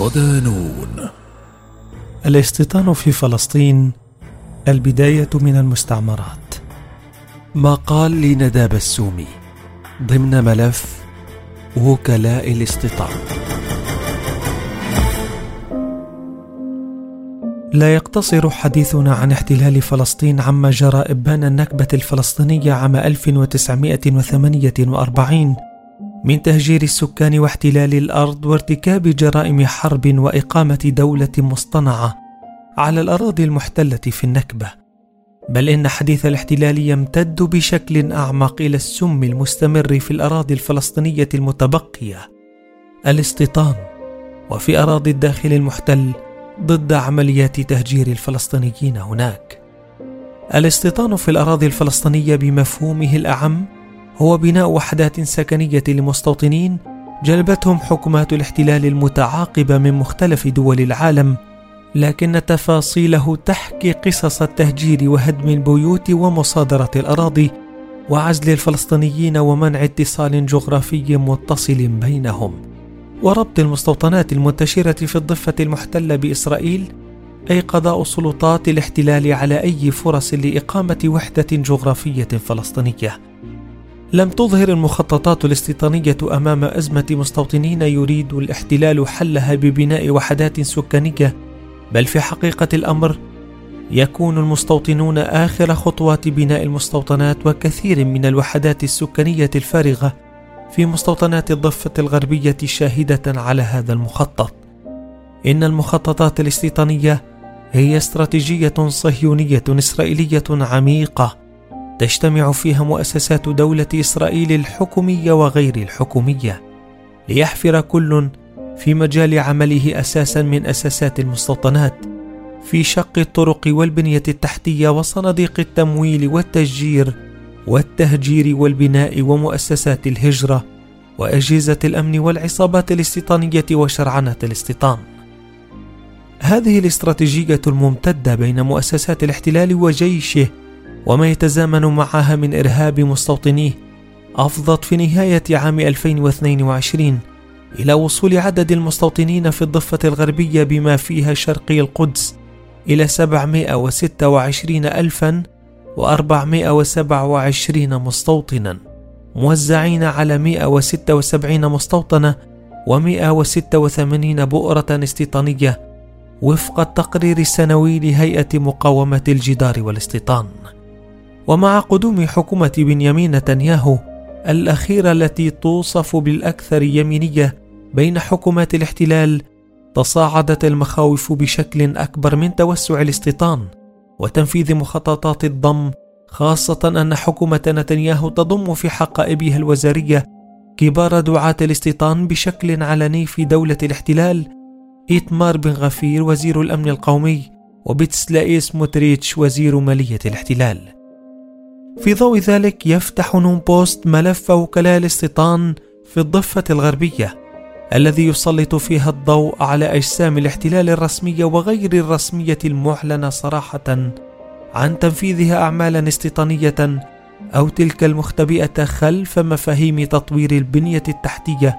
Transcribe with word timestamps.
ودانون 0.00 1.08
الاستيطان 2.26 2.92
في 2.92 3.12
فلسطين 3.12 3.92
البداية 4.68 5.28
من 5.34 5.56
المستعمرات. 5.56 6.54
مقال 7.54 8.20
لنداب 8.20 8.74
السومي 8.74 9.26
ضمن 10.02 10.44
ملف 10.44 11.02
وكلاء 11.76 12.52
الاستيطان. 12.52 13.10
لا 17.72 17.94
يقتصر 17.94 18.50
حديثنا 18.50 19.14
عن 19.14 19.32
احتلال 19.32 19.82
فلسطين 19.82 20.40
عما 20.40 20.70
جرى 20.70 20.98
إبان 20.98 21.44
النكبة 21.44 21.88
الفلسطينية 21.94 22.72
عام 22.72 22.96
1948 22.96 25.69
من 26.24 26.42
تهجير 26.42 26.82
السكان 26.82 27.38
واحتلال 27.38 27.94
الأرض 27.94 28.46
وارتكاب 28.46 29.02
جرائم 29.02 29.66
حرب 29.66 30.18
وإقامة 30.18 30.78
دولة 30.96 31.32
مصطنعة 31.38 32.16
على 32.78 33.00
الأراضي 33.00 33.44
المحتلة 33.44 33.96
في 33.96 34.24
النكبة. 34.24 34.72
بل 35.48 35.68
إن 35.68 35.88
حديث 35.88 36.26
الاحتلال 36.26 36.78
يمتد 36.78 37.42
بشكل 37.42 38.12
أعمق 38.12 38.60
إلى 38.60 38.76
السم 38.76 39.22
المستمر 39.22 40.00
في 40.00 40.10
الأراضي 40.10 40.54
الفلسطينية 40.54 41.28
المتبقية. 41.34 42.30
الاستيطان 43.06 43.74
وفي 44.50 44.78
أراضي 44.78 45.10
الداخل 45.10 45.52
المحتل 45.52 46.12
ضد 46.62 46.92
عمليات 46.92 47.60
تهجير 47.60 48.06
الفلسطينيين 48.06 48.96
هناك. 48.96 49.62
الاستيطان 50.54 51.16
في 51.16 51.30
الأراضي 51.30 51.66
الفلسطينية 51.66 52.36
بمفهومه 52.36 53.16
الأعم 53.16 53.79
هو 54.20 54.36
بناء 54.36 54.70
وحدات 54.70 55.20
سكنية 55.20 55.84
لمستوطنين 55.88 56.78
جلبتهم 57.24 57.76
حكومات 57.76 58.32
الاحتلال 58.32 58.86
المتعاقبة 58.86 59.78
من 59.78 59.94
مختلف 59.94 60.48
دول 60.48 60.80
العالم 60.80 61.36
لكن 61.94 62.40
تفاصيله 62.46 63.36
تحكي 63.36 63.92
قصص 63.92 64.42
التهجير 64.42 65.10
وهدم 65.10 65.48
البيوت 65.48 66.10
ومصادرة 66.10 66.90
الأراضي 66.96 67.50
وعزل 68.10 68.52
الفلسطينيين 68.52 69.36
ومنع 69.36 69.84
اتصال 69.84 70.46
جغرافي 70.46 71.16
متصل 71.16 71.88
بينهم. 71.88 72.52
وربط 73.22 73.58
المستوطنات 73.58 74.32
المنتشرة 74.32 75.06
في 75.06 75.16
الضفة 75.16 75.54
المحتلة 75.60 76.16
بإسرائيل 76.16 76.92
أي 77.50 77.60
قضاء 77.60 78.04
سلطات 78.04 78.68
الاحتلال 78.68 79.32
على 79.32 79.62
أي 79.62 79.90
فرص 79.90 80.34
لإقامة 80.34 80.98
وحدة 81.04 81.46
جغرافية 81.52 82.24
فلسطينية. 82.24 83.29
لم 84.12 84.28
تظهر 84.28 84.68
المخططات 84.68 85.44
الاستيطانية 85.44 86.16
أمام 86.32 86.64
أزمة 86.64 87.06
مستوطنين 87.10 87.82
يريد 87.82 88.32
الاحتلال 88.32 89.08
حلها 89.08 89.54
ببناء 89.54 90.10
وحدات 90.10 90.60
سكانية 90.60 91.36
بل 91.92 92.04
في 92.04 92.20
حقيقة 92.20 92.68
الأمر 92.74 93.18
يكون 93.90 94.38
المستوطنون 94.38 95.18
آخر 95.18 95.74
خطوات 95.74 96.28
بناء 96.28 96.62
المستوطنات 96.62 97.46
وكثير 97.46 98.04
من 98.04 98.26
الوحدات 98.26 98.84
السكانية 98.84 99.50
الفارغة 99.56 100.12
في 100.72 100.86
مستوطنات 100.86 101.50
الضفة 101.50 101.92
الغربية 101.98 102.56
شاهدة 102.64 103.40
على 103.40 103.62
هذا 103.62 103.92
المخطط. 103.92 104.54
إن 105.46 105.64
المخططات 105.64 106.40
الاستيطانية 106.40 107.22
هي 107.72 107.96
استراتيجية 107.96 108.74
صهيونية 108.88 109.64
إسرائيلية 109.68 110.44
عميقة 110.50 111.39
تجتمع 112.00 112.52
فيها 112.52 112.84
مؤسسات 112.84 113.48
دولة 113.48 113.86
إسرائيل 113.94 114.52
الحكومية 114.52 115.32
وغير 115.32 115.76
الحكومية 115.76 116.62
ليحفر 117.28 117.80
كل 117.80 118.28
في 118.78 118.94
مجال 118.94 119.38
عمله 119.38 120.00
أساسا 120.00 120.42
من 120.42 120.66
أساسات 120.66 121.20
المستوطنات 121.20 121.94
في 122.64 122.82
شق 122.82 123.18
الطرق 123.18 123.60
والبنية 123.66 124.22
التحتية 124.28 124.88
وصناديق 124.88 125.60
التمويل 125.60 126.28
والتشجير 126.28 127.14
والتهجير 127.66 128.56
والبناء 128.56 129.22
ومؤسسات 129.22 130.06
الهجرة 130.06 130.64
وأجهزة 131.18 131.78
الأمن 131.84 132.18
والعصابات 132.18 132.92
الاستيطانية 132.92 133.66
وشرعنة 133.72 134.36
الاستيطان. 134.42 134.98
هذه 136.40 136.78
الاستراتيجية 136.78 137.60
الممتدة 137.66 138.34
بين 138.34 138.60
مؤسسات 138.60 139.24
الاحتلال 139.24 139.74
وجيشه 139.74 140.48
وما 141.06 141.30
يتزامن 141.30 141.84
معها 141.84 142.36
من 142.36 142.54
إرهاب 142.54 143.00
مستوطنيه 143.00 143.72
أفضت 144.36 144.84
في 144.84 144.96
نهاية 144.96 145.42
عام 145.50 145.80
2022 145.80 147.18
إلى 147.78 147.92
وصول 147.92 148.38
عدد 148.38 148.72
المستوطنين 148.72 149.50
في 149.50 149.62
الضفة 149.62 149.98
الغربية 150.04 150.62
بما 150.62 150.96
فيها 150.96 151.34
شرقي 151.34 151.80
القدس 151.80 152.34
إلى 152.88 153.06
726 153.08 154.84
ألفا 154.86 155.42
و427 155.96 157.76
مستوطنا 157.76 158.78
موزعين 159.36 160.04
على 160.04 160.38
176 160.38 161.66
مستوطنة 161.66 162.34
و186 162.88 164.40
بؤرة 164.40 164.86
استيطانية 164.90 165.80
وفق 166.42 166.80
التقرير 166.80 167.38
السنوي 167.38 167.98
لهيئة 167.98 168.58
مقاومة 168.58 169.22
الجدار 169.28 169.74
والاستيطان. 169.82 170.46
ومع 171.46 171.80
قدوم 171.80 172.26
حكومة 172.26 172.72
بنيامين 172.78 173.36
نتنياهو 173.36 173.98
الأخيرة 174.48 175.12
التي 175.12 175.50
توصف 175.50 176.16
بالأكثر 176.16 176.82
يمينية 176.82 177.54
بين 177.94 178.18
حكومات 178.18 178.74
الاحتلال 178.74 179.42
تصاعدت 179.94 180.64
المخاوف 180.64 181.32
بشكل 181.32 181.96
أكبر 181.96 182.36
من 182.36 182.56
توسع 182.56 183.00
الاستيطان 183.00 183.66
وتنفيذ 184.18 184.74
مخططات 184.74 185.44
الضم 185.44 185.90
خاصة 186.28 186.78
أن 186.84 187.14
حكومة 187.14 187.62
نتنياهو 187.68 188.28
تضم 188.28 188.74
في 188.74 188.90
حقائبها 188.90 189.56
الوزارية 189.56 190.24
كبار 190.76 191.20
دعاة 191.20 191.56
الاستيطان 191.60 192.26
بشكل 192.26 192.82
علني 192.82 193.26
في 193.26 193.44
دولة 193.44 193.78
الاحتلال 193.82 194.46
إيتمار 195.10 195.56
بن 195.56 195.70
غفير 195.70 196.22
وزير 196.22 196.60
الأمن 196.60 196.88
القومي 196.88 197.42
وبتسلائيس 197.84 198.68
سموتريتش 198.68 199.38
وزير 199.38 199.80
مالية 199.80 200.18
الاحتلال. 200.26 200.99
في 201.98 202.14
ضوء 202.14 202.38
ذلك 202.38 202.86
يفتح 202.86 203.34
نون 203.34 203.58
بوست 203.58 204.06
ملف 204.06 204.50
وكلاء 204.50 204.96
الاستيطان 204.96 205.74
في 206.04 206.20
الضفة 206.20 206.64
الغربية 206.70 207.38
الذي 207.94 208.26
يسلط 208.26 208.74
فيها 208.74 209.10
الضوء 209.10 209.62
على 209.62 209.84
أجسام 209.84 210.38
الاحتلال 210.38 210.90
الرسمية 210.90 211.44
وغير 211.44 211.92
الرسمية 211.92 212.58
المعلنة 212.64 213.30
صراحة 213.30 214.10
عن 214.74 214.98
تنفيذها 214.98 215.62
أعمالا 215.62 216.08
استيطانية 216.08 217.00
أو 217.54 217.68
تلك 217.68 218.04
المختبئة 218.04 218.84
خلف 218.84 219.38
مفاهيم 219.38 220.04
تطوير 220.04 220.50
البنية 220.50 221.02
التحتية 221.08 221.76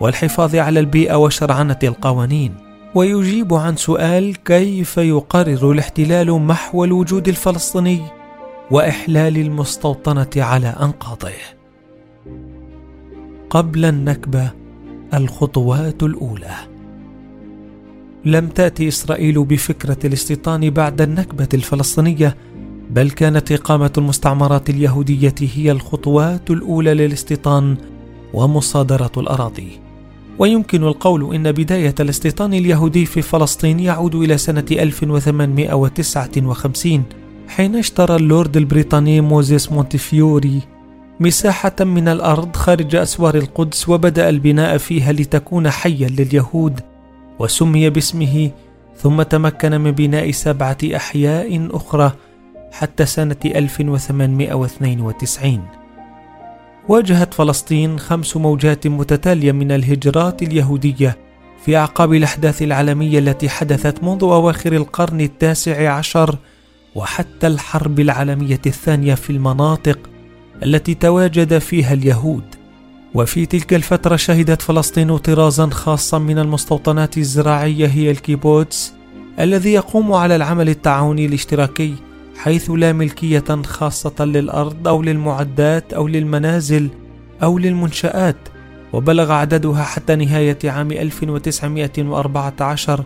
والحفاظ 0.00 0.56
على 0.56 0.80
البيئة 0.80 1.14
وشرعنة 1.14 1.78
القوانين. 1.82 2.54
ويجيب 2.94 3.54
عن 3.54 3.76
سؤال 3.76 4.42
كيف 4.44 4.96
يقرر 4.96 5.72
الاحتلال 5.72 6.32
محو 6.32 6.84
الوجود 6.84 7.28
الفلسطيني 7.28 8.21
وإحلال 8.72 9.38
المستوطنة 9.38 10.30
على 10.36 10.66
أنقاضه. 10.66 11.32
قبل 13.50 13.84
النكبة 13.84 14.50
الخطوات 15.14 16.02
الأولى. 16.02 16.54
لم 18.24 18.48
تأتي 18.48 18.88
إسرائيل 18.88 19.44
بفكرة 19.44 19.98
الاستيطان 20.04 20.70
بعد 20.70 21.00
النكبة 21.00 21.48
الفلسطينية 21.54 22.36
بل 22.90 23.10
كانت 23.10 23.52
إقامة 23.52 23.92
المستعمرات 23.98 24.70
اليهودية 24.70 25.34
هي 25.40 25.70
الخطوات 25.70 26.50
الأولى 26.50 26.94
للاستيطان 26.94 27.76
ومصادرة 28.34 29.12
الأراضي. 29.16 29.80
ويمكن 30.38 30.84
القول 30.84 31.34
إن 31.34 31.52
بداية 31.52 31.94
الاستيطان 32.00 32.54
اليهودي 32.54 33.06
في 33.06 33.22
فلسطين 33.22 33.80
يعود 33.80 34.14
إلى 34.14 34.38
سنة 34.38 34.66
1859 34.70 37.21
حين 37.56 37.76
اشترى 37.76 38.16
اللورد 38.16 38.56
البريطاني 38.56 39.20
موزيس 39.20 39.72
مونتفيوري 39.72 40.60
مساحة 41.20 41.72
من 41.80 42.08
الأرض 42.08 42.56
خارج 42.56 42.96
أسوار 42.96 43.34
القدس 43.34 43.88
وبدأ 43.88 44.28
البناء 44.28 44.78
فيها 44.78 45.12
لتكون 45.12 45.70
حيا 45.70 46.08
لليهود 46.08 46.80
وسمي 47.38 47.90
باسمه 47.90 48.50
ثم 48.96 49.22
تمكن 49.22 49.80
من 49.80 49.90
بناء 49.90 50.30
سبعة 50.30 50.78
أحياء 50.96 51.68
أخرى 51.72 52.12
حتى 52.72 53.06
سنة 53.06 53.36
1892 53.44 55.60
واجهت 56.88 57.34
فلسطين 57.34 57.98
خمس 57.98 58.36
موجات 58.36 58.86
متتالية 58.86 59.52
من 59.52 59.72
الهجرات 59.72 60.42
اليهودية 60.42 61.16
في 61.64 61.76
أعقاب 61.76 62.14
الأحداث 62.14 62.62
العالمية 62.62 63.18
التي 63.18 63.48
حدثت 63.48 64.04
منذ 64.04 64.22
أواخر 64.22 64.72
القرن 64.72 65.20
التاسع 65.20 65.92
عشر 65.92 66.36
وحتى 66.94 67.46
الحرب 67.46 68.00
العالمية 68.00 68.60
الثانية 68.66 69.14
في 69.14 69.30
المناطق 69.30 69.98
التي 70.62 70.94
تواجد 70.94 71.58
فيها 71.58 71.92
اليهود. 71.92 72.44
وفي 73.14 73.46
تلك 73.46 73.74
الفترة 73.74 74.16
شهدت 74.16 74.62
فلسطين 74.62 75.16
طرازا 75.16 75.70
خاصا 75.70 76.18
من 76.18 76.38
المستوطنات 76.38 77.18
الزراعية 77.18 77.86
هي 77.86 78.10
الكيبوتس 78.10 78.92
الذي 79.40 79.72
يقوم 79.72 80.12
على 80.12 80.36
العمل 80.36 80.68
التعاوني 80.68 81.26
الاشتراكي 81.26 81.94
حيث 82.36 82.70
لا 82.70 82.92
ملكية 82.92 83.62
خاصة 83.64 84.24
للأرض 84.24 84.88
أو 84.88 85.02
للمعدات 85.02 85.92
أو 85.92 86.08
للمنازل 86.08 86.88
أو 87.42 87.58
للمنشآت. 87.58 88.36
وبلغ 88.92 89.32
عددها 89.32 89.82
حتى 89.82 90.16
نهاية 90.16 90.58
عام 90.64 90.92
1914 90.92 93.04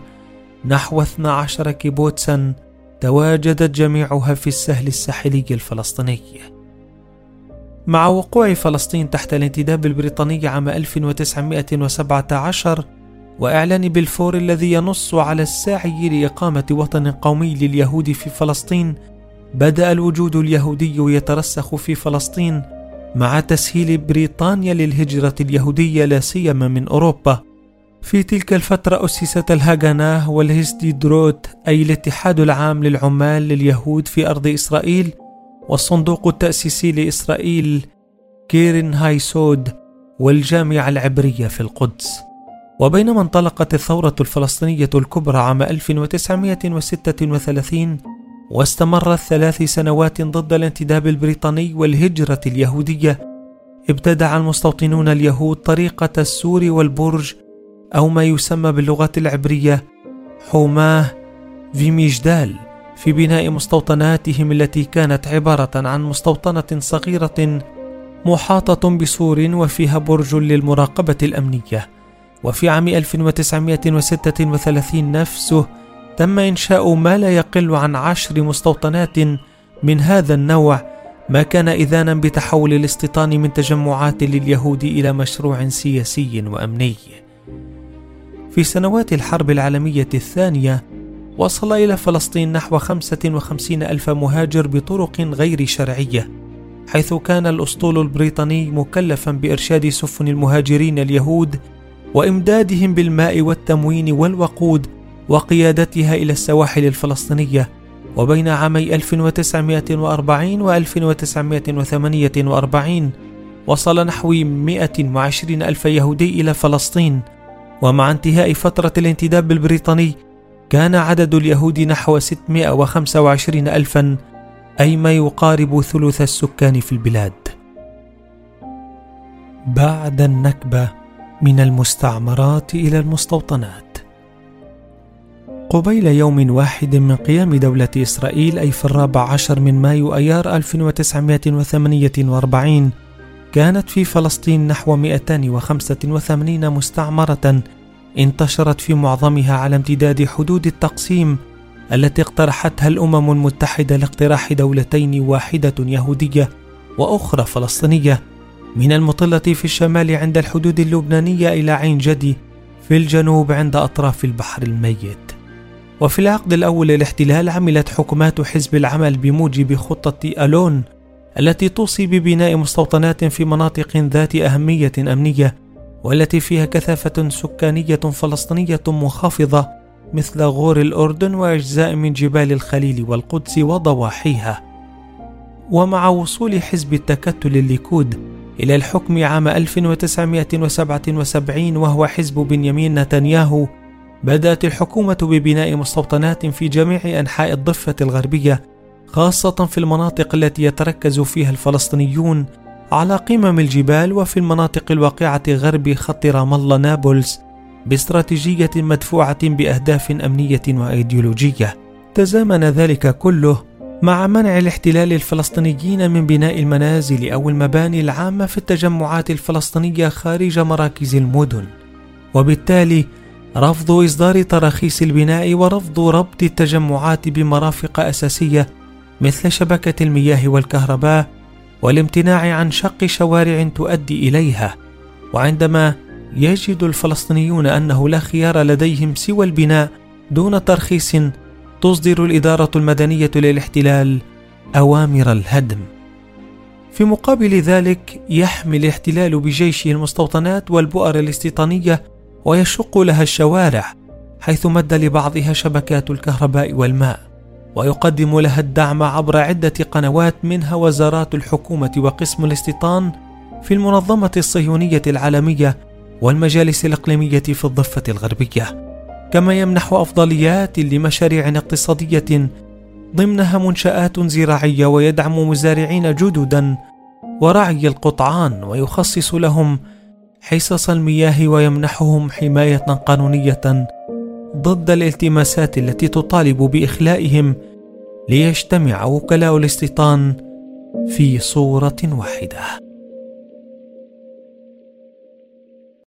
نحو 0.65 1.01
12 1.01 1.71
كيبوتسا 1.71 2.53
تواجدت 3.01 3.75
جميعها 3.75 4.33
في 4.33 4.47
السهل 4.47 4.87
الساحلي 4.87 5.45
الفلسطيني 5.51 6.19
مع 7.87 8.07
وقوع 8.07 8.53
فلسطين 8.53 9.09
تحت 9.09 9.33
الانتداب 9.33 9.85
البريطاني 9.85 10.47
عام 10.47 10.69
1917 10.69 12.85
وإعلان 13.39 13.89
بلفور 13.89 14.37
الذي 14.37 14.71
ينص 14.71 15.13
على 15.13 15.41
السعي 15.41 16.09
لإقامة 16.09 16.65
وطن 16.71 17.11
قومي 17.11 17.55
لليهود 17.55 18.11
في 18.11 18.29
فلسطين 18.29 18.95
بدأ 19.53 19.91
الوجود 19.91 20.35
اليهودي 20.35 20.95
يترسخ 20.97 21.75
في 21.75 21.95
فلسطين 21.95 22.61
مع 23.15 23.39
تسهيل 23.39 23.97
بريطانيا 23.97 24.73
للهجرة 24.73 25.35
اليهودية 25.41 26.05
لا 26.05 26.19
سيما 26.19 26.67
من 26.67 26.87
أوروبا. 26.87 27.46
في 28.01 28.23
تلك 28.23 28.53
الفترة 28.53 29.05
أسست 29.05 29.51
الهاغانا 29.51 30.27
والهيستيدروت 30.27 31.49
أي 31.67 31.81
الاتحاد 31.81 32.39
العام 32.39 32.83
للعمال 32.83 33.47
لليهود 33.47 34.07
في 34.07 34.29
أرض 34.29 34.47
إسرائيل 34.47 35.13
والصندوق 35.69 36.27
التأسيسي 36.27 36.91
لإسرائيل 36.91 37.85
كيرن 38.49 38.93
هايسود 38.93 39.69
والجامعة 40.19 40.89
العبرية 40.89 41.47
في 41.47 41.61
القدس. 41.61 42.19
وبينما 42.79 43.21
انطلقت 43.21 43.73
الثورة 43.73 44.15
الفلسطينية 44.21 44.89
الكبرى 44.95 45.37
عام 45.37 45.61
1936 45.61 47.97
واستمرت 48.51 49.19
ثلاث 49.19 49.63
سنوات 49.63 50.21
ضد 50.21 50.53
الانتداب 50.53 51.07
البريطاني 51.07 51.73
والهجرة 51.73 52.41
اليهودية 52.45 53.19
ابتدع 53.89 54.37
المستوطنون 54.37 55.07
اليهود 55.07 55.57
طريقة 55.57 56.09
السور 56.17 56.63
والبرج 56.63 57.33
أو 57.95 58.07
ما 58.07 58.23
يسمى 58.23 58.71
باللغة 58.71 59.11
العبرية 59.17 59.83
حوماه 60.49 61.05
فيميجدال 61.73 62.55
في 62.95 63.11
بناء 63.11 63.49
مستوطناتهم 63.49 64.51
التي 64.51 64.83
كانت 64.83 65.27
عبارة 65.27 65.69
عن 65.75 66.03
مستوطنة 66.03 66.79
صغيرة 66.79 67.61
محاطة 68.25 68.97
بسور 68.97 69.49
وفيها 69.53 69.97
برج 69.97 70.35
للمراقبة 70.35 71.15
الأمنية 71.23 71.89
وفي 72.43 72.69
عام 72.69 72.87
1936 72.87 75.11
نفسه 75.11 75.65
تم 76.17 76.39
إنشاء 76.39 76.93
ما 76.93 77.17
لا 77.17 77.35
يقل 77.35 77.75
عن 77.75 77.95
عشر 77.95 78.43
مستوطنات 78.43 79.17
من 79.83 79.99
هذا 79.99 80.33
النوع 80.33 80.97
ما 81.29 81.43
كان 81.43 81.69
إذانا 81.69 82.13
بتحول 82.13 82.73
الاستيطان 82.73 83.41
من 83.41 83.53
تجمعات 83.53 84.23
لليهود 84.23 84.83
إلى 84.83 85.13
مشروع 85.13 85.69
سياسي 85.69 86.43
وأمني. 86.47 86.95
في 88.57 88.63
سنوات 88.63 89.13
الحرب 89.13 89.51
العالمية 89.51 90.09
الثانية 90.13 90.83
وصل 91.37 91.73
إلى 91.73 91.97
فلسطين 91.97 92.51
نحو 92.51 92.77
55 92.77 93.83
ألف 93.83 94.09
مهاجر 94.09 94.67
بطرق 94.67 95.21
غير 95.21 95.65
شرعية 95.65 96.29
حيث 96.89 97.13
كان 97.13 97.47
الأسطول 97.47 97.99
البريطاني 97.99 98.71
مكلفا 98.71 99.31
بإرشاد 99.31 99.89
سفن 99.89 100.27
المهاجرين 100.27 100.99
اليهود 100.99 101.59
وإمدادهم 102.13 102.93
بالماء 102.93 103.41
والتموين 103.41 104.11
والوقود 104.11 104.87
وقيادتها 105.29 106.15
إلى 106.15 106.33
السواحل 106.33 106.85
الفلسطينية 106.85 107.69
وبين 108.15 108.47
عامي 108.47 108.95
1940 108.95 110.61
و 110.61 110.71
1948 110.71 113.11
وصل 113.67 114.05
نحو 114.05 114.33
120 114.33 115.61
ألف 115.61 115.85
يهودي 115.85 116.41
إلى 116.41 116.53
فلسطين. 116.53 117.36
ومع 117.81 118.11
انتهاء 118.11 118.53
فترة 118.53 118.93
الانتداب 118.97 119.51
البريطاني 119.51 120.15
كان 120.69 120.95
عدد 120.95 121.35
اليهود 121.35 121.79
نحو 121.79 122.19
625 122.19 123.67
ألفا 123.67 124.17
أي 124.79 124.97
ما 124.97 125.11
يقارب 125.11 125.81
ثلث 125.81 126.21
السكان 126.21 126.79
في 126.79 126.91
البلاد. 126.91 127.33
بعد 129.67 130.21
النكبة 130.21 130.89
من 131.41 131.59
المستعمرات 131.59 132.75
إلى 132.75 132.99
المستوطنات. 132.99 133.97
قبيل 135.69 136.07
يوم 136.07 136.51
واحد 136.51 136.95
من 136.95 137.15
قيام 137.15 137.55
دولة 137.55 137.89
إسرائيل 137.97 138.59
أي 138.59 138.71
في 138.71 138.85
الرابع 138.85 139.29
عشر 139.29 139.59
من 139.59 139.81
مايو 139.81 140.15
أيار 140.15 140.55
1948 140.55 142.91
كانت 143.51 143.89
في 143.89 144.03
فلسطين 144.03 144.67
نحو 144.67 144.95
285 144.95 146.69
مستعمرة 146.69 147.61
انتشرت 148.17 148.81
في 148.81 148.93
معظمها 148.93 149.57
على 149.57 149.75
امتداد 149.75 150.25
حدود 150.25 150.67
التقسيم 150.67 151.37
التي 151.93 152.21
اقترحتها 152.21 152.87
الأمم 152.87 153.31
المتحدة 153.31 153.97
لاقتراح 153.97 154.53
دولتين 154.53 155.19
واحدة 155.21 155.73
يهودية 155.79 156.49
وأخرى 156.97 157.45
فلسطينية. 157.45 158.21
من 158.75 158.91
المطلة 158.91 159.37
في 159.37 159.65
الشمال 159.65 160.15
عند 160.15 160.37
الحدود 160.37 160.79
اللبنانية 160.79 161.53
إلى 161.53 161.71
عين 161.71 161.97
جدي 161.97 162.35
في 162.87 162.97
الجنوب 162.97 163.51
عند 163.51 163.75
أطراف 163.75 164.25
البحر 164.25 164.63
الميت. 164.63 165.31
وفي 166.01 166.19
العقد 166.19 166.53
الأول 166.53 166.87
للاحتلال 166.87 167.49
عملت 167.49 167.89
حكومات 167.89 168.41
حزب 168.41 168.75
العمل 168.75 169.17
بموجب 169.17 169.75
خطة 169.75 170.29
ألون 170.39 170.83
التي 171.39 171.69
توصي 171.69 172.07
ببناء 172.07 172.55
مستوطنات 172.55 173.25
في 173.25 173.45
مناطق 173.45 173.97
ذات 173.97 174.35
أهمية 174.35 174.91
أمنية 174.97 175.55
والتي 176.03 176.39
فيها 176.39 176.65
كثافة 176.65 177.29
سكانية 177.29 177.95
فلسطينية 177.95 178.81
منخفضة 178.87 179.67
مثل 180.13 180.43
غور 180.43 180.81
الأردن 180.81 181.33
وأجزاء 181.33 181.95
من 181.95 182.13
جبال 182.13 182.51
الخليل 182.51 183.05
والقدس 183.07 183.57
وضواحيها. 183.57 184.63
ومع 185.71 186.07
وصول 186.07 186.61
حزب 186.61 186.93
التكتل 186.93 187.57
الليكود 187.57 188.19
إلى 188.59 188.75
الحكم 188.75 189.23
عام 189.23 189.47
1977 189.47 191.77
وهو 191.77 192.07
حزب 192.07 192.39
بنيامين 192.39 192.99
نتنياهو 192.99 193.67
بدأت 194.23 194.65
الحكومة 194.65 195.17
ببناء 195.21 195.75
مستوطنات 195.75 196.45
في 196.45 196.67
جميع 196.67 197.19
أنحاء 197.19 197.53
الضفة 197.53 197.95
الغربية 198.01 198.76
خاصة 199.07 199.51
في 199.51 199.77
المناطق 199.77 200.35
التي 200.35 200.63
يتركز 200.63 201.19
فيها 201.19 201.49
الفلسطينيون 201.49 202.45
على 202.91 203.15
قمم 203.15 203.59
الجبال 203.59 204.13
وفي 204.13 204.37
المناطق 204.37 204.91
الواقعة 204.91 205.43
غرب 205.49 205.93
خط 205.93 206.25
رام 206.25 206.53
الله 206.53 206.77
نابلس 206.77 207.39
باستراتيجية 207.85 208.69
مدفوعة 208.75 209.49
بأهداف 209.49 210.11
أمنية 210.11 210.61
وأيديولوجية. 210.69 211.77
تزامن 212.13 212.63
ذلك 212.63 213.17
كله 213.17 213.63
مع 214.01 214.27
منع 214.27 214.57
الاحتلال 214.57 215.13
الفلسطينيين 215.13 216.11
من 216.11 216.25
بناء 216.25 216.59
المنازل 216.59 217.29
أو 217.31 217.49
المباني 217.49 218.01
العامة 218.01 218.45
في 218.45 218.57
التجمعات 218.57 219.31
الفلسطينية 219.31 220.09
خارج 220.09 220.59
مراكز 220.59 221.15
المدن. 221.15 221.65
وبالتالي 222.33 223.05
رفض 223.57 223.91
إصدار 223.91 224.41
تراخيص 224.41 225.01
البناء 225.01 225.53
ورفض 225.53 225.99
ربط 225.99 226.43
التجمعات 226.43 227.29
بمرافق 227.29 227.99
أساسية 227.99 228.67
مثل 229.21 229.51
شبكة 229.51 230.03
المياه 230.03 230.47
والكهرباء 230.47 231.27
والامتناع 231.81 232.55
عن 232.55 232.71
شق 232.71 233.05
شوارع 233.05 233.69
تؤدي 233.75 234.29
إليها. 234.29 234.75
وعندما 235.33 235.93
يجد 236.35 236.83
الفلسطينيون 236.83 237.67
أنه 237.67 238.09
لا 238.09 238.19
خيار 238.19 238.61
لديهم 238.61 239.15
سوى 239.15 239.45
البناء 239.45 239.89
دون 240.31 240.65
ترخيص 240.65 241.15
تصدر 241.81 242.25
الإدارة 242.25 242.71
المدنية 242.75 243.31
للاحتلال 243.35 244.19
أوامر 244.75 245.31
الهدم. 245.31 245.77
في 246.91 247.03
مقابل 247.03 247.59
ذلك 247.59 248.21
يحمي 248.29 248.77
الاحتلال 248.77 249.39
بجيشه 249.39 249.91
المستوطنات 249.91 250.71
والبؤر 250.71 251.19
الاستيطانية 251.19 252.03
ويشق 252.45 252.97
لها 252.97 253.23
الشوارع 253.23 253.93
حيث 254.39 254.65
مد 254.65 254.93
لبعضها 254.93 255.53
شبكات 255.53 256.09
الكهرباء 256.09 256.73
والماء. 256.73 257.19
ويقدم 257.77 258.39
لها 258.39 258.59
الدعم 258.59 259.03
عبر 259.03 259.37
عدة 259.37 259.73
قنوات 259.91 260.35
منها 260.43 260.75
وزارات 260.75 261.35
الحكومة 261.35 261.91
وقسم 261.97 262.45
الاستيطان 262.45 263.11
في 263.63 263.73
المنظمة 263.73 264.31
الصهيونية 264.37 265.01
العالمية 265.07 265.77
والمجالس 266.21 266.85
الإقليمية 266.85 267.39
في 267.39 267.65
الضفة 267.65 268.03
الغربية. 268.09 268.87
كما 269.31 269.53
يمنح 269.53 269.93
أفضليات 269.93 270.79
لمشاريع 270.79 271.49
اقتصادية 271.49 272.49
ضمنها 273.15 273.57
منشآت 273.57 274.19
زراعية 274.19 274.85
ويدعم 274.85 275.49
مزارعين 275.49 276.15
جددا 276.15 276.77
ورعي 277.41 277.87
القطعان 277.87 278.63
ويخصص 278.63 279.33
لهم 279.33 279.79
حصص 280.41 280.89
المياه 280.89 281.47
ويمنحهم 281.47 282.31
حماية 282.31 282.77
قانونية 282.77 283.87
ضد 284.61 284.89
الالتماسات 284.89 285.77
التي 285.77 286.07
تطالب 286.07 286.57
بإخلائهم 286.57 287.55
ليجتمع 288.29 289.05
وكلاء 289.05 289.57
الاستيطان 289.57 290.33
في 291.07 291.39
صورة 291.39 291.95
واحدة. 292.03 292.86